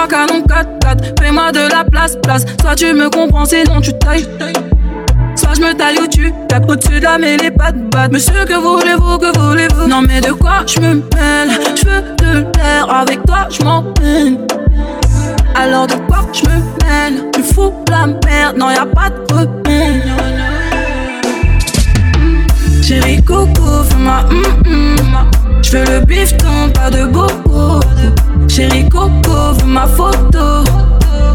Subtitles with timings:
[0.00, 1.20] trois canons 4-4.
[1.20, 2.44] Fais-moi de la place, place.
[2.60, 4.26] Soit tu me comprends, sinon tu tailles.
[5.34, 8.12] Soit je me taille ou tu tapes au-dessus de la mêlée, pas de batte.
[8.12, 9.88] Monsieur, que voulez-vous, que voulez-vous?
[9.88, 11.50] Non, mais de quoi je me mêle?
[11.76, 13.84] Je veux de l'air, avec toi je m'en
[15.54, 17.30] Alors de quoi je me mêle?
[17.32, 20.16] Tu fous la merde, non, y a pas de repère.
[22.82, 25.30] Chérie coco, fais-moi hum hum.
[25.62, 27.80] Je veux le bifton, pas de bobo.
[28.50, 30.64] Chérie coco, veux ma photo.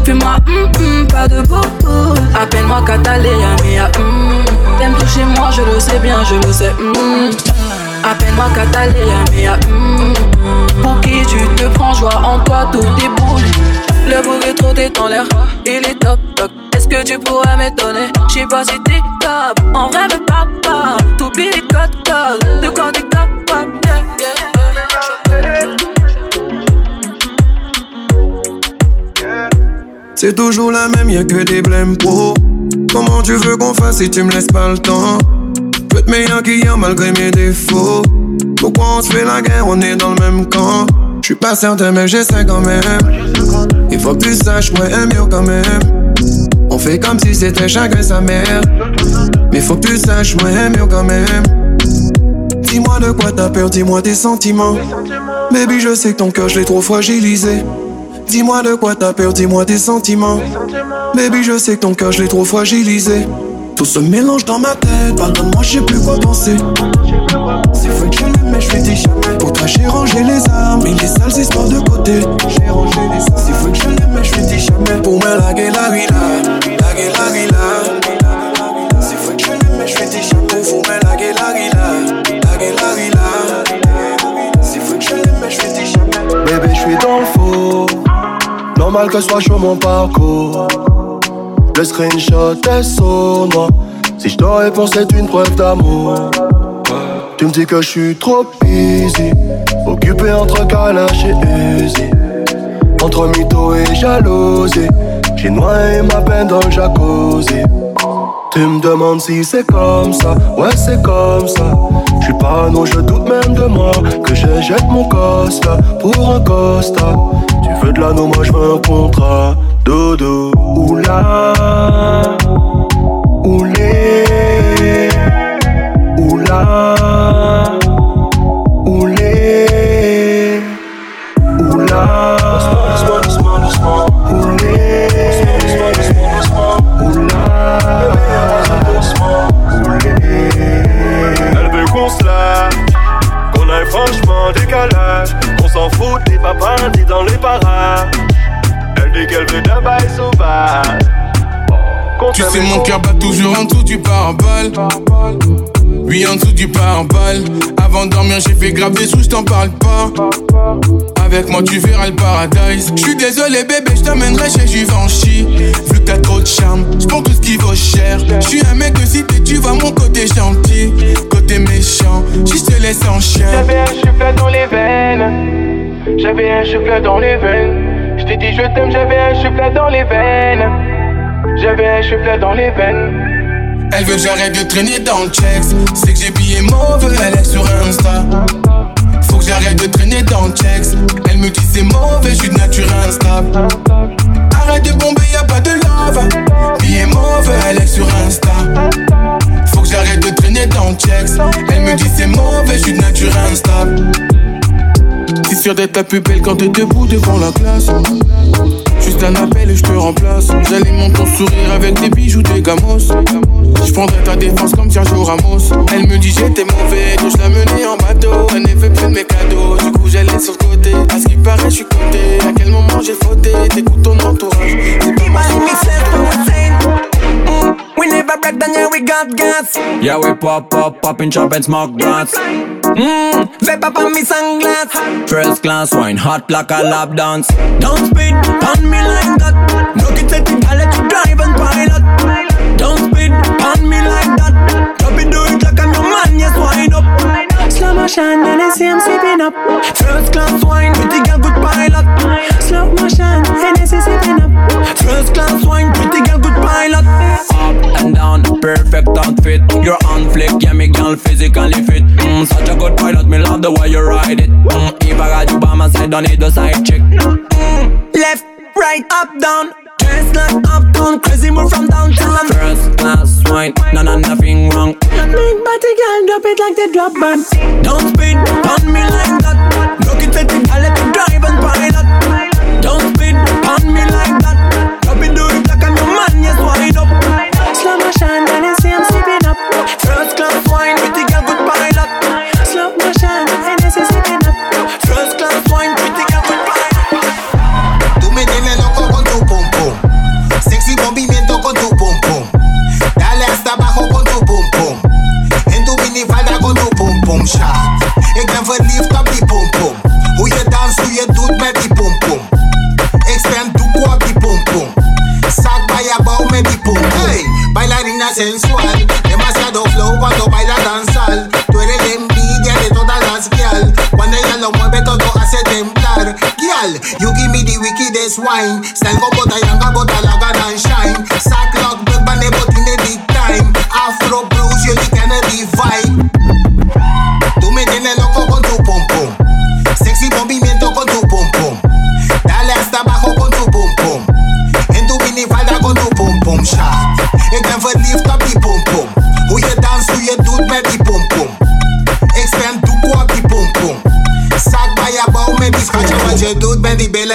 [0.04, 2.14] Fais-moi hum hum, pas de bobo.
[2.38, 4.44] Appelle-moi Catalina, mia hum.
[4.78, 7.30] T'aimes toucher moi, je le sais bien, je le sais hum.
[8.04, 10.12] Appelle-moi Catalina, mia hum.
[10.82, 13.40] Pour qui tu te prends, joie en toi, tout déboule.
[14.06, 15.24] Le beau rétro t'es en l'air,
[15.64, 16.50] il est top top.
[16.76, 18.12] Est-ce que tu pourrais m'étonner?
[18.28, 20.98] J'sais pas si t'es top, en vrai parle pas.
[21.16, 23.05] T'oublies les codes codes, de quand t'es
[30.18, 32.32] C'est toujours la même, y'a que des blèmes pro.
[32.90, 35.18] Comment tu veux qu'on fasse si tu me laisses pas le temps?
[35.90, 38.00] Peut être meilleur qu'hier malgré mes défauts.
[38.56, 40.86] Pourquoi on se fait la guerre, on est dans le même camp?
[41.20, 42.80] Je suis pas certain, mais j'essaie quand même.
[43.90, 46.14] Il faut que tu saches, moi, aime mieux quand même.
[46.70, 48.62] On fait comme si c'était chacun sa mère.
[49.52, 51.42] Mais faut que tu saches, moi, aime mieux quand même.
[52.62, 54.78] Dis-moi de quoi t'as peur, dis-moi tes sentiments.
[55.52, 57.62] Baby, je sais que ton cœur, je l'ai trop fragilisé.
[58.28, 60.38] Dis-moi de quoi t'as peur, dis-moi tes sentiments.
[61.14, 63.26] Baby, je sais que ton cœur, je l'ai trop fragilisé.
[63.76, 66.56] Tout se mélange dans ma tête, pardonne-moi, je sais plus quoi penser.
[67.72, 69.38] C'est vrai que je l'aime, mais je des jamais.
[69.38, 72.20] Pour toi, j'ai rangé les armes, mais les sales histoires de côté.
[72.48, 73.42] J'ai rangé les armes.
[73.46, 75.02] C'est vrai que je l'aime, mais je des jamais.
[75.02, 76.42] Pour me laguer la vie là,
[76.80, 77.95] laguer la vie
[88.86, 90.68] Normal que soit chaud mon parcours.
[91.76, 93.66] Le screenshot est sournois.
[94.16, 96.30] Si je te réponds, c'est une preuve d'amour.
[97.36, 99.32] Tu me dis que je suis trop busy.
[99.88, 102.10] Occupé entre Kalash et Uzi.
[103.02, 104.86] Entre mytho et jalousie.
[105.34, 107.64] J'ai noyé ma peine dans le jacuzzi.
[108.56, 111.76] Tu me demandes si c'est comme ça, ouais c'est comme ça.
[112.20, 113.92] Je suis pas non, je doute même de moi
[114.24, 117.12] que je jette mon costa pour un costa.
[117.62, 119.56] Tu veux de l'anneau, moi je veux un contrat.
[119.84, 121.52] Dodo, oula,
[123.44, 124.24] oulé,
[126.16, 126.94] oula,
[143.96, 146.76] franchement décalage, qu'on s'en fout des papas
[147.08, 148.10] dans les parages.
[148.96, 150.98] Elle dit qu'elle veut d'un bail sauvage.
[152.34, 154.72] Tu sais mon cœur bat toujours en dessous du pare-balles.
[155.88, 157.44] Oui en dessous du pare-balles.
[157.82, 160.10] Avant de dormir j'ai fait grave des sous, je t'en parle pas.
[161.24, 162.92] Avec moi tu verras le paradise.
[162.96, 165.46] Je suis désolé bébé, je t'emmènerai chez Givenchy
[165.90, 168.18] Vu que t'as trop de charme, je tout ce qui vaut cher.
[168.40, 168.62] Je suis
[173.20, 178.36] chien J'avais un souffle dans les veines J'avais un souffle dans les veines Je t'ai
[178.36, 180.96] dit je t'aime, j'avais un souffle dans les veines
[181.54, 183.88] j'avais un cheveu dans les veines.
[183.92, 185.74] Elle veut que j'arrête de traîner dans le checks.
[185.94, 188.24] C'est que j'ai pillé mauvais, elle est sur Insta.
[189.22, 190.94] Faut que j'arrête de traîner dans le checks.
[191.30, 193.68] Elle me dit c'est mauvais, je suis de nature instable.
[194.60, 196.28] Arrête de bomber, y'a pas de love.
[196.80, 198.52] Billet mauvais, elle est sur Insta.
[199.86, 201.38] Que j'arrête de traîner dans le checks.
[201.70, 204.10] Elle me dit c'est mauvais, je suis de nature instable.
[205.48, 207.86] T'es sûr d'être la plus belle quand t'es debout devant la classe.
[209.00, 210.48] Juste un appel et je te remplace.
[210.68, 212.98] J'alimente ton sourire avec des bijoux, des gamos.
[213.86, 215.70] Je prendrai ta défense comme Sergio Ramos.
[215.94, 218.48] Elle me dit j'étais mauvais, donc je la menais en bateau.
[218.56, 220.94] Elle ne fait plus de mes cadeaux, du coup j'allais sur le côté.
[221.14, 222.40] À ce qui paraît, je suis côté.
[222.40, 223.52] À quel moment j'ai fauté?
[223.72, 224.76] T'écoutes ton entourage.
[225.00, 225.42] C'est pas ma
[228.36, 229.76] We never break yeah, we got gas.
[229.76, 232.34] Yeah, we pop, pop, pop and chop and smoke blunts.
[232.36, 235.28] Mmm, vape up on me sunglass.
[235.28, 237.48] First class wine, hot like a lap dance.
[237.80, 239.54] Don't speed on me like that.
[239.96, 242.78] No get set I let you drive and pilot.
[242.78, 244.96] Don't speed on me like that.
[244.98, 247.72] Drop it, do it like I'm your man, yes, wind up.
[247.72, 249.54] Slow motion, and I see I'm sipping up.
[249.96, 252.04] First class wine, pretty girl, good pilot.
[252.60, 254.52] Slow motion, Hennessy sipping up.
[254.98, 257.35] First class wine, pretty girl, good pilot.
[258.66, 259.62] Perfect outfit.
[259.84, 262.02] You're on flick, yeah, me girl physically fit.
[262.02, 264.50] Mm, such a good pilot, me love the way you ride it.
[264.50, 267.00] Mm, if I got you by my side, don't need a side chick.
[267.00, 269.70] Mm, left right up down.
[270.00, 272.48] Dress like uptown, crazy move from downtown.
[272.48, 274.94] First class wine, no, no, nothing wrong.
[274.94, 277.46] Big body girl, drop it like the drop band.
[277.84, 280.02] Don't speed on me like that.
[280.06, 280.65] Look it
[325.50, 326.34] todo hace.
[326.58, 328.82] Girl, you give me the wickedest wine.
[328.82, 331.26] Style go bota yanga bota laga and shine.
[331.40, 333.72] Sack lock, big bane bot in the big time.
[333.94, 336.25] Afro blues, you the Kennedy vibe.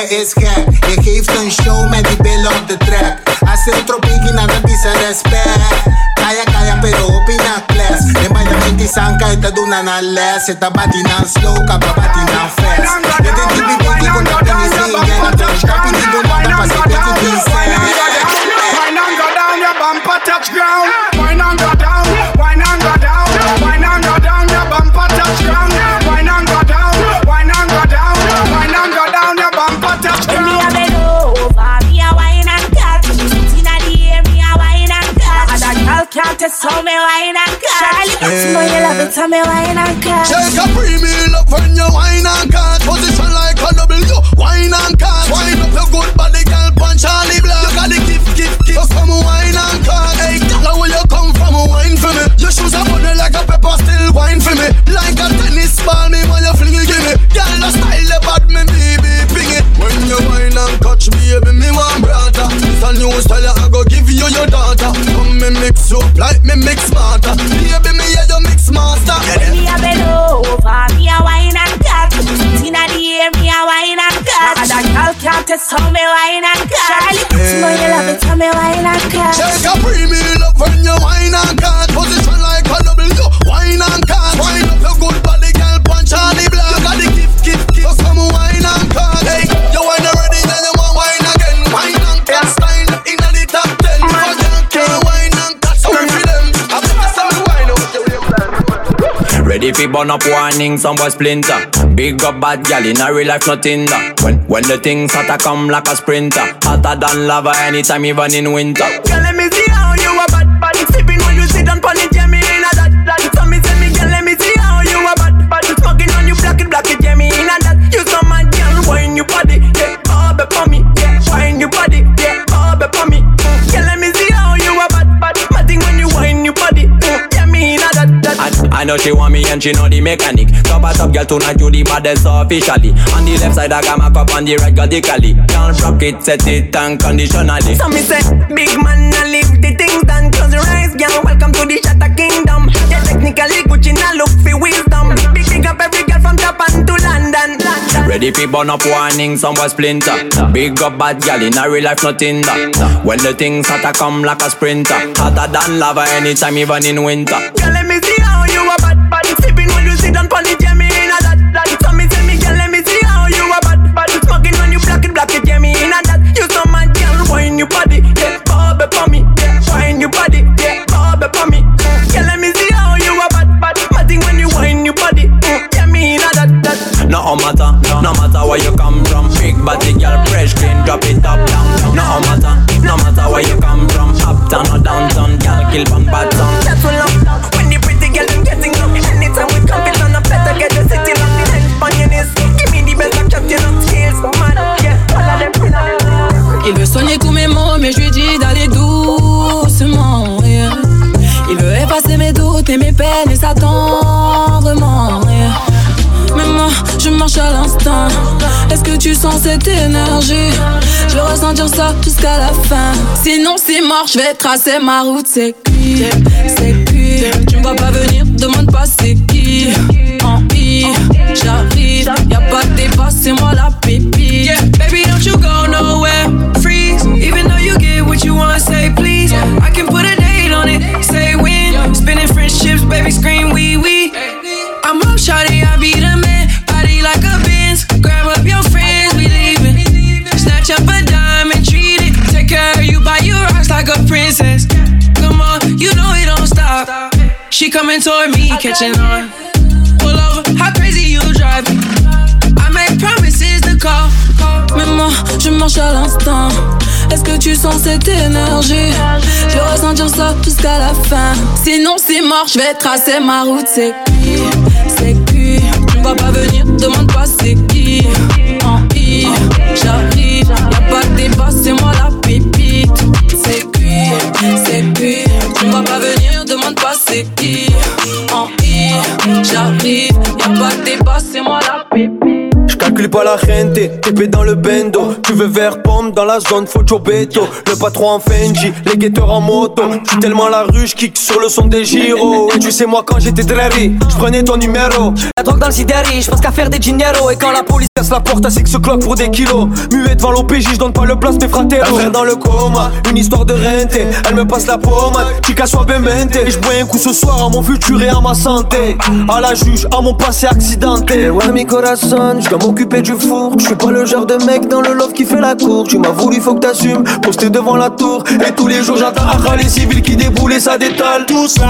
[0.01, 3.17] Mare is gek Je geeft een show met the billen op de track.
[3.45, 5.59] Hace otro piggy, nada dice respect.
[6.13, 8.01] Calla, calla, pero opina class.
[8.25, 13.21] En Miami sanka, esta duna na less Esta batina slow, capa batina fast.
[13.21, 16.27] Dit is die biggie, kon dat dan niet zien En dat is kapi, die doen
[16.29, 17.19] wat, dat pas ik dat
[18.77, 20.89] Wine and go down, your bumper touch ground.
[21.17, 22.05] Wine and go down,
[22.39, 23.27] wine and go down
[23.61, 26.00] Wine and go down, your bumper touch ground.
[36.51, 37.79] Girl can't test how me wine and cut.
[37.79, 40.27] Charlie, you know you love it, how me wine and cut.
[40.27, 44.95] Take a premium up when you wine and cut Position like a W, wine and
[44.99, 47.63] cut Wine up your good body, girl, punch Charlie Black.
[47.63, 48.75] You got the gift, gift, gift.
[48.75, 52.25] So come wine and cut Hey, now where you come from, wine for me?
[52.35, 54.67] Your shoes are funny like a pepper, still wine for me.
[54.91, 57.13] Like a tennis ball, me when you fling it, give me.
[57.31, 59.00] Girl, the style, the bad, me baby, ping it When
[60.11, 63.83] you wine and catch me, baby, me want brother This a new style, I go
[63.87, 68.27] give you your daughter Come me mix up like me mix smarter Baby, me yeah,
[68.27, 72.11] you mix master When me a bend over, me a wine and cut.
[72.59, 74.59] Inna the air, me a wine and cut.
[74.59, 76.87] Other girl can't test how me wine and cut.
[76.91, 79.33] Charlie, you know you love it, how me wine and cut.
[79.39, 81.89] Take a premium up when you wine and cut
[99.91, 101.59] burn up warning, some boy splinter.
[101.95, 104.13] Big up bad gal in a real life, nothing da.
[104.23, 108.51] When when the things hotter come like a sprinter, hotter than lava anytime, even in
[108.53, 108.85] winter.
[128.81, 130.49] I, know she want me and she know the mechanic.
[130.65, 132.89] Top a top girl tonight you the baddest officially.
[133.13, 135.37] On the left side I got my cup, on the right cali.
[135.45, 137.77] Can't rock it, set it unconditionally.
[137.77, 141.53] So me say, big man, I leave the things done Close your eyes, girl, welcome
[141.53, 146.10] to the Shatter Kingdom Yeah, technically Gucci, now look for wisdom Big, big up every
[148.07, 150.15] Ready fi burn up warning, some splinter.
[150.51, 152.55] Big up bad gal in a real life, nothing da.
[153.03, 157.39] When the things hotter come like a sprinter, hotter than lava anytime, even in winter.
[157.55, 158.67] Girl, let me see how you
[177.11, 179.27] No matter, no matter where you come from.
[179.35, 181.65] Big body girl, fresh clean, drop it up down.
[181.93, 184.15] No matter, no matter where you come from.
[184.15, 186.55] Uptown or downtown, girl, kill one bad song.
[186.63, 187.11] That's what love
[187.59, 190.71] When the pretty girl them getting up Anytime we come in on a better get
[190.71, 193.75] the city on the head on your knees Give me the best of captain of
[193.83, 195.51] skills Man, yeah, all of them
[196.65, 200.39] Il veut soigner tous mes mots, mais je lui dis d'aller doucement.
[200.45, 200.69] yeah.
[201.49, 203.30] Il veut effacer mes doutes et mes peines
[209.01, 210.51] tu sens cette énergie
[211.07, 212.91] Je veux ressentir ça jusqu'à la fin.
[213.23, 215.25] Sinon, c'est mort, je vais tracer ma route.
[215.27, 216.03] C'est qui?
[216.47, 217.23] C'est qui?
[217.47, 219.69] Tu ne vas pas venir, demande pas c'est qui.
[220.23, 220.85] En I,
[221.33, 222.11] j'arrive.
[222.29, 224.51] Y'a pas de débat, c'est moi la pépite.
[247.91, 249.29] Coming toward me, catching on.
[249.99, 251.65] Pull over, how crazy you drive.
[252.57, 254.09] I make promises to call.
[254.77, 256.47] Mais moi, je marche à l'instant.
[257.11, 258.93] Est-ce que tu sens cette énergie?
[259.49, 261.33] Je veux ressentir ça jusqu'à la fin.
[261.61, 263.67] Sinon, c'est mort, je vais tracer ma route.
[263.67, 264.37] C'est qui?
[264.87, 265.59] C'est qui?
[265.91, 268.07] Tu ne vas pas venir, demande pas c'est qui?
[268.63, 269.27] En I,
[269.83, 270.10] j'arrive.
[277.11, 277.67] C'est qui.
[278.33, 278.91] En I,
[279.43, 280.11] j'arrive.
[280.39, 282.51] Y'a pas de débat, c'est moi la pépite.
[282.67, 286.65] J'calcule pas la rente, TP dans le bendo Tu veux vert pomme dans la zone,
[286.67, 291.17] faut Beto Le patron en Fendi, les guetteurs en moto J'suis tellement la rue, j'kick
[291.17, 295.13] sur le son des gyros Et tu sais moi quand j'étais drari, j'prenais ton numéro
[295.37, 298.09] La drogue dans le sidéri, j'pense qu'à faire des dinero Et quand la police casse
[298.09, 299.67] la porte à Six O'Clock pour des kilos.
[299.91, 303.45] Muet devant l'OPJ, j'donne pas le place des fratéros Un dans le coma, une histoire
[303.45, 303.95] de rente.
[304.27, 307.49] Elle me passe la pommade, chica soit bemente Et j'bois un coup ce soir à
[307.49, 308.97] mon futur et à ma santé.
[309.29, 311.29] À la juge, à mon passé accidenté.
[311.29, 313.53] Ouais mi corazon, j'dois m'occuper du four.
[313.59, 315.85] Je suis pas le genre de mec dans le love qui fait la cour.
[315.87, 318.23] Tu m'as voulu, faut que t'assumes, posté devant la tour.
[318.47, 321.27] Et tous les jours j'entends à les civils qui déboulent et ça détale.
[321.27, 321.67] Tout ça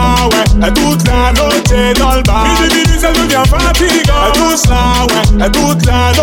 [0.62, 5.86] ouais, toute la noche dans le bar minuit ça devient fatigant Tout ça ouais, toute
[5.86, 6.21] la noche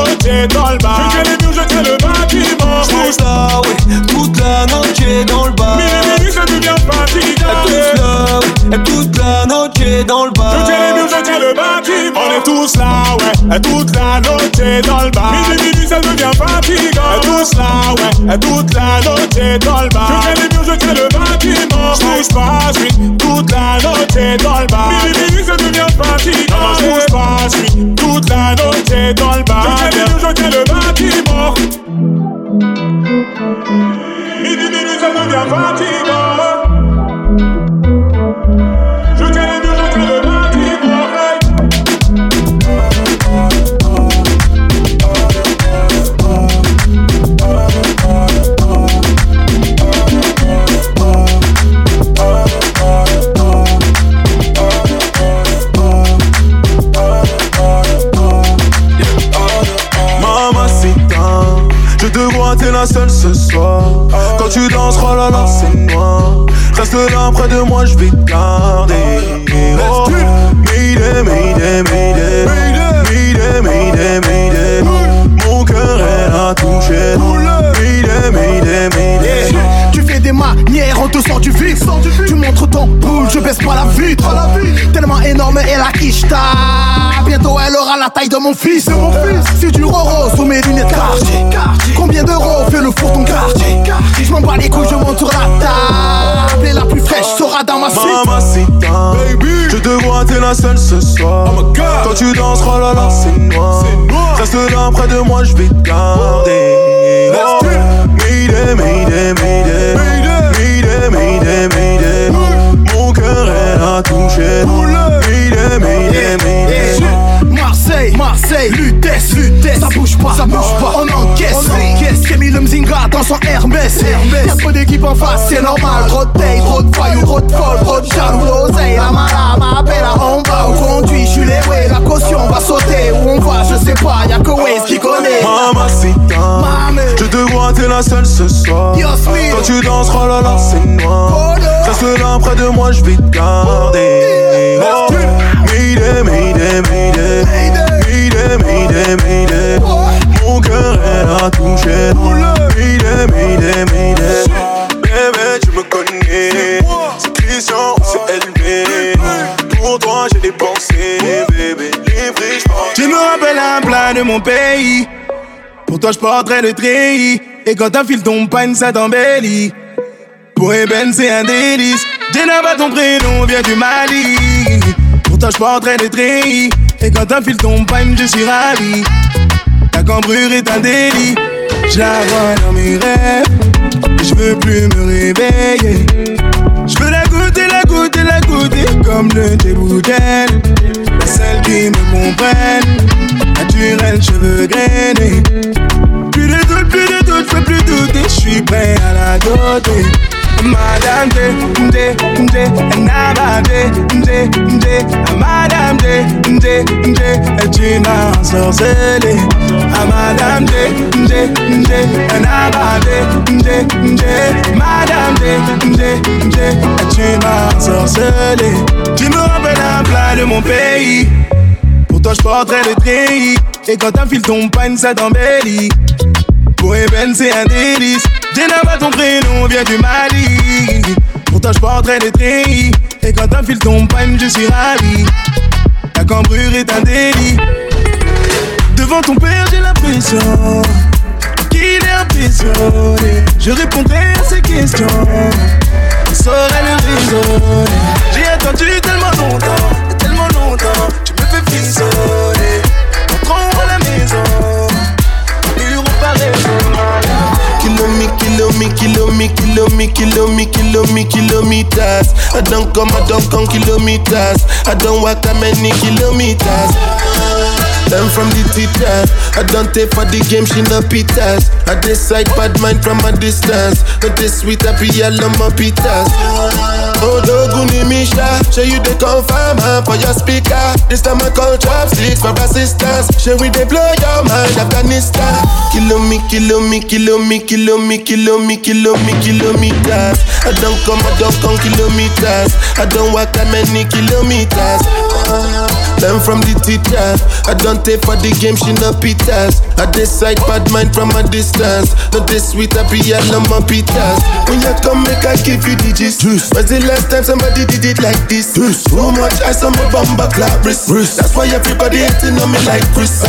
[0.54, 1.10] dans le bar.
[1.10, 5.46] Je tiens les murs, je tiens le bâtiment Tout ça ouais, toute la noche dans
[5.46, 5.76] le bar.
[5.76, 7.64] Midi minuit ça devient fatigant.
[7.64, 10.54] Tout ça ouais, toute la noche dans le bar.
[10.58, 14.20] Je tiens les murs, je tiens le bâtiment On est tous là ouais, toute la
[14.20, 15.32] noche dans le bar.
[15.32, 17.20] Midi minuit ça devient fatigant.
[17.22, 20.08] Tous là ouais, toute la noche dans le bar.
[20.08, 21.78] Je tiens les murs, je tiens le bâtiment
[22.18, 22.72] bouge pas,
[23.18, 24.47] toute la noche dans le bar
[62.38, 63.82] vois, t'es la seule ce soir.
[64.38, 66.46] Quand tu danses, oh là là, c'est noir.
[66.74, 68.94] Reste là près de moi, je vais te garder.
[69.90, 72.46] Oh, Mayday, Mayday, Mayday.
[72.46, 72.67] Mayday,
[80.68, 81.80] manières, on te sort du vif.
[82.26, 84.28] Tu montres ton boule, je baisse pas la vitre.
[84.92, 86.36] Tellement énorme et la quicheta.
[87.26, 88.88] Bientôt elle aura la taille de mon fils.
[89.60, 91.44] C'est du roro sous mes lunettes quartier.
[91.96, 93.82] Combien d'euros fait le four ton quartier
[94.22, 96.66] Je m'en bats les couilles, je monte sur la table.
[96.66, 98.02] Et la plus fraîche sera dans ma suite.
[98.26, 99.12] Mamacita,
[99.70, 101.52] je te vois, t'es la seule ce soir.
[102.04, 103.84] Quand tu danses, oh là là, c'est noir.
[104.36, 107.32] Reste là près de moi, je vais te garder.
[107.34, 107.64] Oh,
[108.16, 109.34] Mayday, Mayday.
[109.34, 110.07] Mayday,
[114.40, 114.87] a
[118.58, 122.60] Marseille, Lutèce, Lutèce, ça bouge pas, ça bouge pas, on encaisse, on encaisse, Kémy le
[122.60, 126.82] Mzinga dans son Hermès, y'a trop d'équipes en face, c'est normal, trop de paye, trop
[126.82, 130.68] de voyous, trop de folle, trop de jaloux, l'oseille, la mala, ma bella, on va,
[130.68, 133.94] on conduit, je suis les way, la caution va sauter, où on va, je sais
[133.94, 136.16] pas, y'a que Waze qui connaît, Mamacita,
[137.16, 138.96] je te vois, t'es la seule ce soir.
[138.96, 141.54] Quand tu danses, oh là là, c'est noir.
[141.84, 144.80] Reste là près de moi, je vais te garder.
[144.82, 145.12] Oh,
[145.66, 147.77] Mayday, Mayday, Mayday.
[150.42, 152.12] Mon cœur, elle a touché.
[153.32, 154.44] Mayday.
[155.02, 156.80] Bébé, tu me connais.
[157.18, 159.14] C'est Christian, c'est élevé.
[159.76, 161.18] Pour toi, j'ai dépensé,
[161.50, 161.90] bébé.
[162.06, 162.58] Livré,
[162.94, 165.06] Tu me rappelles un plat de mon pays.
[165.86, 167.40] Pour toi, je porterai le treillis.
[167.66, 169.72] Et quand ta file tombe panne, ça t'embellit.
[170.54, 172.04] Pour Eben, c'est un délice.
[172.32, 174.36] Jenna ton prénom vient du Mali.
[175.24, 176.70] Pour toi, je porterai le treillis.
[177.00, 179.04] Et quand ta file tombe panne, je suis ravi.
[179.92, 181.34] Ta cambrure est un délit.
[181.90, 183.46] Je la vois dans mes rêves.
[184.22, 186.06] Je veux plus me réveiller.
[186.86, 189.74] Je veux la goûter, la goûter, la goûter comme le thé
[191.20, 193.06] La seule qui me comprenne.
[193.56, 195.42] Naturel, cheveux grainés.
[196.32, 198.22] Plus de doute, plus de doute, peux plus douter.
[198.24, 200.27] Je suis prêt à la doter.
[200.62, 201.38] Madame D,
[201.90, 202.16] D,
[202.52, 202.68] D,
[203.00, 203.90] Naba D,
[204.24, 204.48] D,
[204.78, 204.86] D,
[205.36, 206.24] Madame D,
[206.58, 207.20] D, D,
[207.72, 209.36] tu m'as ensorcelé.
[210.08, 210.72] Madame D,
[211.26, 211.48] D,
[211.84, 211.90] D,
[212.40, 213.08] Naba D,
[213.62, 213.86] D,
[214.16, 214.22] D,
[214.74, 215.44] Madame D,
[215.96, 216.56] D, D,
[217.14, 217.28] tu.
[219.16, 221.28] Tu me rappelles un plat de mon pays.
[222.08, 223.56] Pour toi, je porterai le treillis.
[223.86, 225.88] Et quand t'enfiles ton pain, ça t'embellit.
[226.76, 228.24] Pour Eben, c'est un délice.
[228.58, 231.00] Jenna pas ton prénom, vient du Mali.
[231.44, 232.90] Pourtant, je porterai des.
[233.22, 235.24] Et quand un fil tombe je suis ravi.
[236.16, 237.56] La cambrure est un délit.
[238.96, 240.82] Devant ton père, j'ai l'impression
[241.70, 243.44] qu'il est impressionné.
[243.60, 245.06] Je répondrai à ses questions.
[246.28, 247.84] Il saurait le raisonner.
[248.34, 251.08] J'ai attendu tellement longtemps, tellement longtemps.
[251.24, 252.37] Tu me fais frissonner.
[258.96, 262.32] Kilo me, kilo me, kilo me, kilo me, kilometers.
[262.54, 264.64] I don't come, I don't come kilometers.
[264.86, 266.92] I don't walk that many kilometers.
[268.08, 269.28] Learn from the teacher.
[269.58, 271.66] I don't take for the game, she no pitas.
[271.90, 274.06] I decide bad mind from a distance.
[274.22, 276.30] Not this sweet, happy, yellow, my pitas.
[277.18, 280.78] Odoguni oh, Misha, show you the confirm for your speaker.
[281.10, 283.34] This time I call chopsticks for assistance.
[283.34, 285.58] Show we they blow your mind, Afghanistan.
[285.90, 290.38] Kilo me, kilo me, kilo me, kilo me, kilo me, kilo me, kilometers.
[290.62, 292.78] I don't come, I don't come kilometers.
[292.94, 295.02] I don't walk that many kilometers.
[296.22, 297.34] Learn from the teacher.
[297.66, 299.10] I don't take for the game, she no
[299.48, 299.80] pitas.
[299.98, 302.14] I decide bad mind from a distance.
[302.32, 304.38] Not this sweet, I be all my pitas.
[304.68, 306.44] When you come, make I give you digits.
[306.44, 308.74] Was the last time somebody did it like this?
[308.74, 311.08] Too much ice on my bumper clap wrist.
[311.08, 313.42] That's why everybody hating on me like Chris.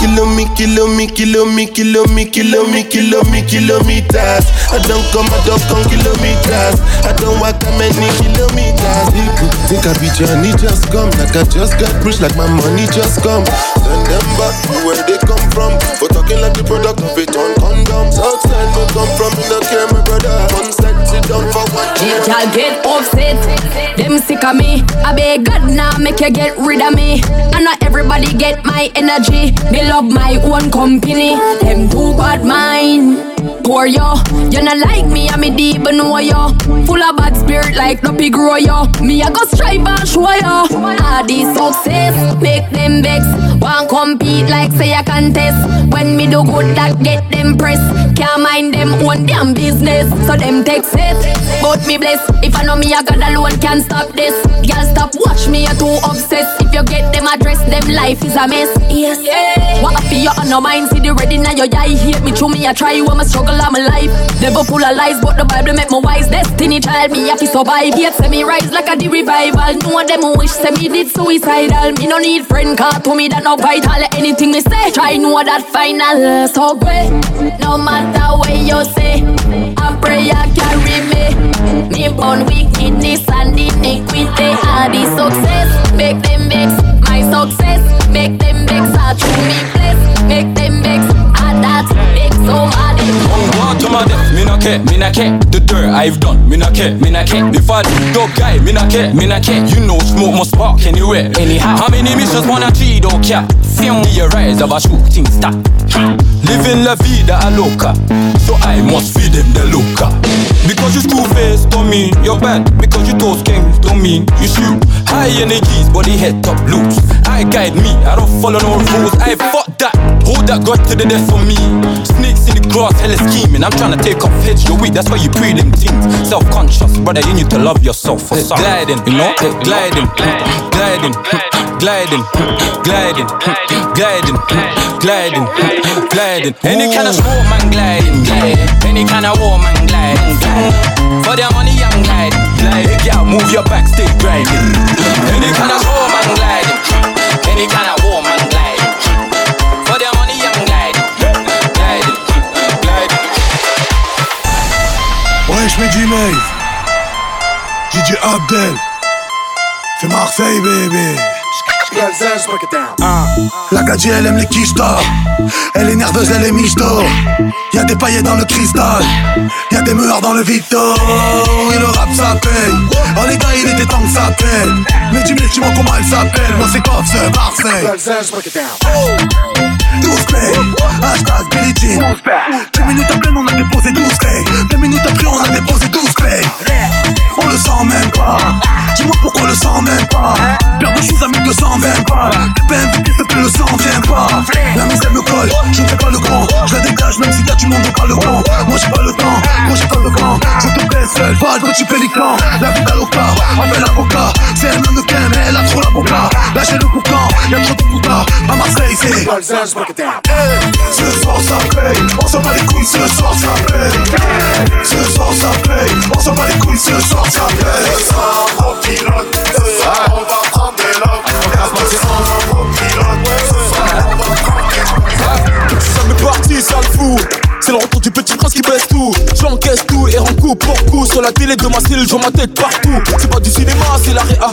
[0.00, 4.46] Kilo me, kilo me, kilo me, kilo me, kilo me, kilo me, kilometers.
[4.72, 6.80] I don't come, I don't come kilometers.
[7.04, 9.06] I don't walk that many kilometers.
[9.14, 11.10] People think I be Johnny, just come.
[11.20, 13.44] Like I just got rich, like my money just come.
[13.78, 15.78] Send them back to where they come from.
[16.02, 18.18] For talking like the product of it on condoms.
[18.18, 20.83] Outside, no come from, me no care, my brother.
[21.74, 23.36] Y'all get upset,
[23.96, 24.82] them sick of me.
[25.04, 27.20] I beg God now, make you get rid of me.
[27.24, 29.50] I not everybody get my energy.
[29.70, 31.34] They love my own company.
[31.60, 33.34] Them too bad mind.
[33.64, 34.14] Poor yo,
[34.50, 36.48] you not like me, I'm a deep know yo.
[36.86, 38.86] Full of bad spirit like no pig grow yo.
[39.02, 40.66] Me I go strive and show yo.
[40.70, 43.24] All this success make them vex.
[43.60, 45.58] Want compete like say I contest.
[45.92, 47.80] When me do good that get them press.
[48.16, 50.08] Can't mind them own damn business.
[50.26, 51.63] So them take it.
[51.64, 52.20] But me bless.
[52.44, 54.36] If I know me I got alone can stop this.
[54.68, 56.60] Girl stop watch me you too obsessed.
[56.60, 58.68] If you get them address them life is a mess.
[58.92, 59.16] Yes.
[59.24, 59.80] Yeah.
[59.80, 62.50] What I feel on no mind see the ready now your eye hate me through
[62.50, 64.12] me I try you I'm a struggle all my life.
[64.44, 66.28] Never full of lies, but the Bible make me wise.
[66.28, 67.96] Destiny child, me have to survive.
[67.96, 69.72] Yet say me rise like a the revival.
[69.80, 71.92] No one them who wish say me did suicidal.
[71.96, 74.04] Me no need friend car to me that no vital.
[74.12, 76.46] Anything me say, try know that final.
[76.48, 77.08] So great,
[77.58, 79.24] no matter what you say,
[79.54, 81.24] a prayer carry me.
[81.90, 84.50] Me born wickedness and iniquity.
[84.66, 86.72] All the success make them vex.
[87.08, 88.96] My success make them vex.
[88.98, 91.13] I true me bless, make them vex.
[91.90, 92.94] And that makes so hard.
[93.58, 95.38] Want to my death, me not care, me not care.
[95.52, 97.46] The dirt I've done, me not care, me not care.
[97.54, 99.64] If I do dog guy, me not care, me not care.
[99.66, 101.76] You know smoke must spark anywhere, anyhow.
[101.76, 103.46] How many missions wanna cheat, don't care.
[103.76, 105.52] Film me a rise of a shooting star.
[106.44, 107.94] Living la vida a loca,
[108.40, 110.12] so I must feed them the loca.
[110.66, 112.64] Because you school face don't mean you're bad.
[112.78, 114.80] Because you toast kings don't mean you shoot.
[115.06, 116.98] High energies, body head top loose.
[117.26, 119.14] I guide me, I don't follow no rules.
[119.20, 121.56] I fuck that, hold that God to the death for me.
[122.04, 123.64] Snakes in the grass, hella scheming.
[123.64, 126.04] I'm trying to take off heads, you're weak, that's why you pre them things.
[126.28, 128.28] Self conscious, brother, you need to love yourself.
[128.28, 128.58] For some.
[128.58, 129.32] Gliding, you know,
[129.64, 131.14] gliding, gliding,
[131.80, 132.22] gliding,
[132.84, 133.26] gliding,
[133.96, 134.36] gliding,
[135.00, 135.46] gliding,
[136.12, 136.54] gliding.
[136.64, 138.70] Any kind of sport man gliding, gliding.
[138.84, 141.24] Any kind of war man gliding, gliding.
[141.24, 142.90] For their money, I'm gliding, gliding.
[142.90, 144.52] Hey, girl, move your back, stay grinding.
[145.32, 146.78] Any kind of sport man gliding,
[147.48, 148.33] any kind of war man
[155.68, 156.42] je mets du Maeve.
[157.92, 158.74] DJ Abdel.
[160.00, 161.33] C'est Marseille, bébé.
[161.96, 162.96] Let's break it down.
[163.00, 163.24] Ah.
[163.70, 164.98] La gadji elle aime les quichetas
[165.74, 166.84] Elle est nerveuse, elle est michto
[167.72, 169.04] Y'a des paillettes dans le cristal.
[169.70, 170.94] Y'a des meurs dans le Vito
[171.72, 172.74] Et le rap ça paye
[173.16, 174.72] Oh les gars il était temps que ça paye
[175.12, 176.56] Mais dis-moi comment elle s'appelle.
[176.56, 177.86] Moi c'est Coff, c'est Marseille.
[180.02, 180.52] 12 play,
[181.02, 182.14] hashtag Billie Jean.
[182.72, 186.12] 10 minutes après on a déposé 12 clés 2 minutes après on a déposé 12
[186.14, 186.40] clés
[187.40, 188.38] On le sent même pas
[188.96, 190.34] Dis-moi pourquoi le sent même pas.
[190.78, 194.28] Père de choses à 1220 balles PMVP fait que le sang vient pas.
[194.76, 196.46] La misère me colle, je ne fais pas le grand.
[196.66, 198.42] Je la dégage même y a du monde on pas le grand.
[198.68, 201.56] Moi j'ai pas le temps, moi j'ai pas le grand Je te baisse seul, pas
[201.56, 203.26] le petit pélican La vie d'Aloca,
[203.62, 204.32] appelle l'avocat.
[204.54, 207.82] C'est un mannequin mais elle a trop la boca Lâchez le boucan, y'a trop de
[207.84, 208.26] boutards.
[208.48, 209.24] À Marseille c'est
[210.92, 214.84] ce soir ça paye, on s'en bat les couilles, ce soir ça paye.
[214.84, 218.83] Ce soir ça paye, on s'en bat les couilles, ce soir ça paye.
[218.84, 219.38] Pilote,
[220.10, 220.98] on va prendre des
[222.52, 223.33] on
[230.54, 231.06] pour coup.
[231.06, 233.02] Sur la télé de ma cellule, je ma tête partout.
[233.18, 234.50] C'est pas du cinéma, c'est la réa.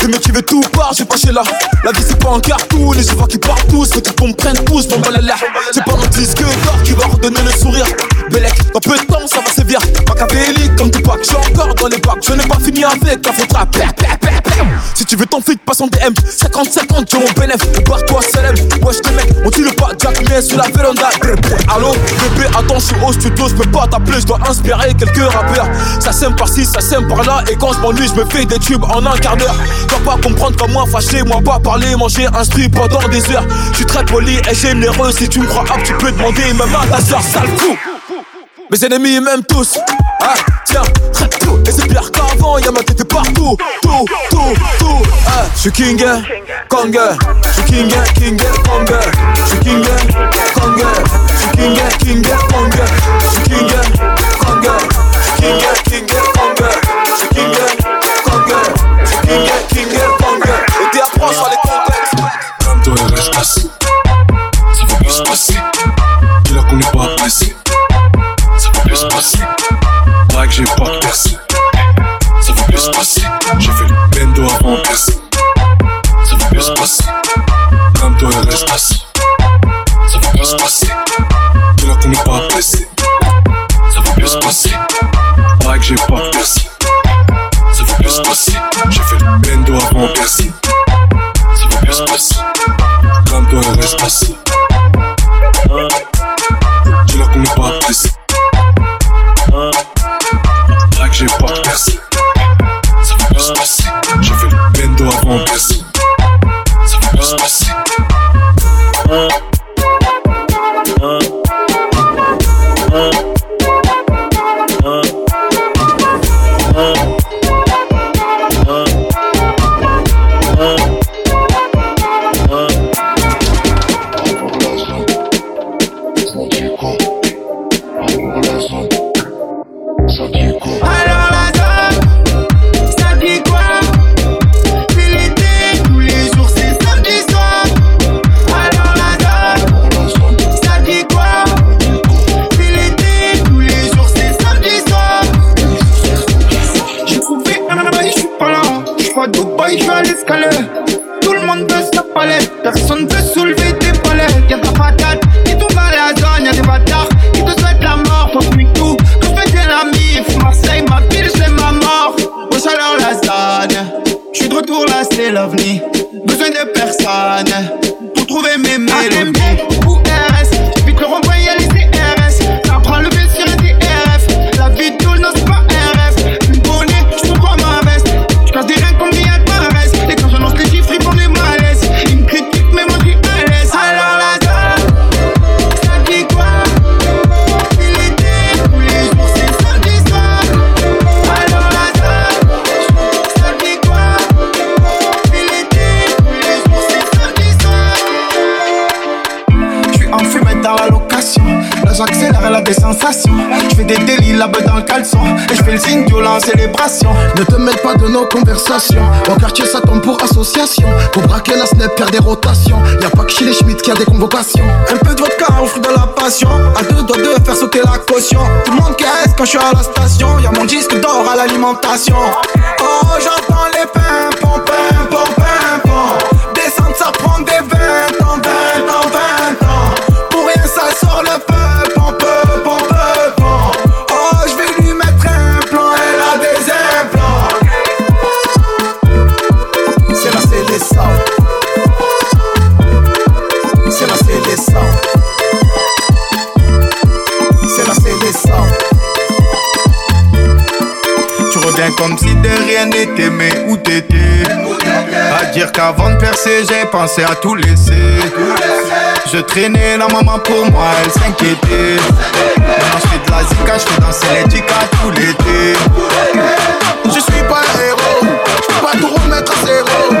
[0.00, 1.42] Les mecs qui veulent tout part, j'ai pas chez là.
[1.84, 3.92] La vie c'est pas un cartoon, les vois qui partent tous.
[3.92, 5.34] Faut qu'ils comprennent tous, mon balala.
[5.72, 7.86] C'est pas mon disque d'or qui va redonner le sourire.
[8.30, 9.80] Belek, dans peu de temps ça va sévir.
[10.08, 12.24] Machiavélique comme Tupac, j'suis encore dans les bacs.
[12.26, 13.76] Je n'ai pas fini avec la faute rap.
[14.94, 16.12] Si tu veux ton feed, passe en DM.
[16.12, 17.84] 50-50, j'ai mon bénéf.
[17.86, 18.54] Barre-toi, Salem.
[18.82, 21.08] Wesh, les mecs, on dit le pas Jack, mais sur la véranda.
[21.74, 25.18] Allô, bébé, attends, je suis au studio, je pas t'appeler, je dois inspirer quelques
[26.00, 28.84] Ça sème par-ci, ça sème par-là, et quand je m'ennuie, je me fais des tubes
[28.84, 29.54] en un quart d'heure.
[29.88, 33.46] Dois pas comprendre comme moi, fâché, moi pas parler, manger, instruit pendant des heures.
[33.72, 36.74] Je suis très poli et généreux, si tu me crois apte, tu peux demander même
[36.74, 37.76] à ta soeur, sale fou.
[38.70, 39.78] Mes ennemis m'aiment tous.
[40.22, 40.82] Ah, tiens,
[41.40, 41.58] tout.
[41.66, 43.56] Et c'est pire qu'avant, y'a ma tête partout.
[43.82, 45.02] Tout, tout, tout.
[45.26, 46.00] Ah, j'suis king,
[46.68, 46.96] kong.
[47.52, 48.92] J'suis king, king, kong.
[49.44, 49.84] J'suis king,
[50.54, 50.84] kong.
[51.36, 52.26] J'suis king, king,
[93.70, 94.49] Comme toi, elle
[149.22, 150.46] à Dubaï, je suis à l'escalier.
[151.20, 153.59] Tout le monde veut sa palette, personne veut soulever
[200.62, 201.44] dans la location.
[201.84, 203.32] Là j'accélère la des sensations.
[203.70, 205.18] J'fais des délits là-bas dans le caleçon.
[205.50, 207.10] Et j'fais le signe violent en célébration.
[207.36, 209.02] Ne te mêle pas de nos conversations.
[209.30, 210.88] Au quartier, ça tombe pour association.
[211.12, 212.78] Pour braquer la snap, faire des rotations.
[213.00, 214.64] Y'a pas que chez les Schmitt qui a des convocations.
[214.92, 216.50] Un peu de vodka au fruit de la passion.
[216.78, 218.40] À deux doigts de faire sauter la caution.
[218.64, 220.38] Tout le monde caisse quand je suis à la station.
[220.38, 222.16] Y'a mon disque d'or à l'alimentation.
[222.80, 226.52] Oh, j'entends les pimpons, pimpons, pimpons.
[226.54, 227.59] Descendre, ça prend des
[252.00, 254.16] comme si de rien n'était, mais où t'étais?
[255.38, 258.16] À dire qu'avant de percer, j'ai pensé à tout laisser.
[259.30, 261.96] Je traînais la maman pour moi, elle s'inquiétait.
[262.56, 264.60] Maintenant je fais de la zika, je fais danser les
[264.98, 265.74] tout l'été.
[267.04, 270.20] Je suis pas un héros, je peux pas tout remettre à zéro.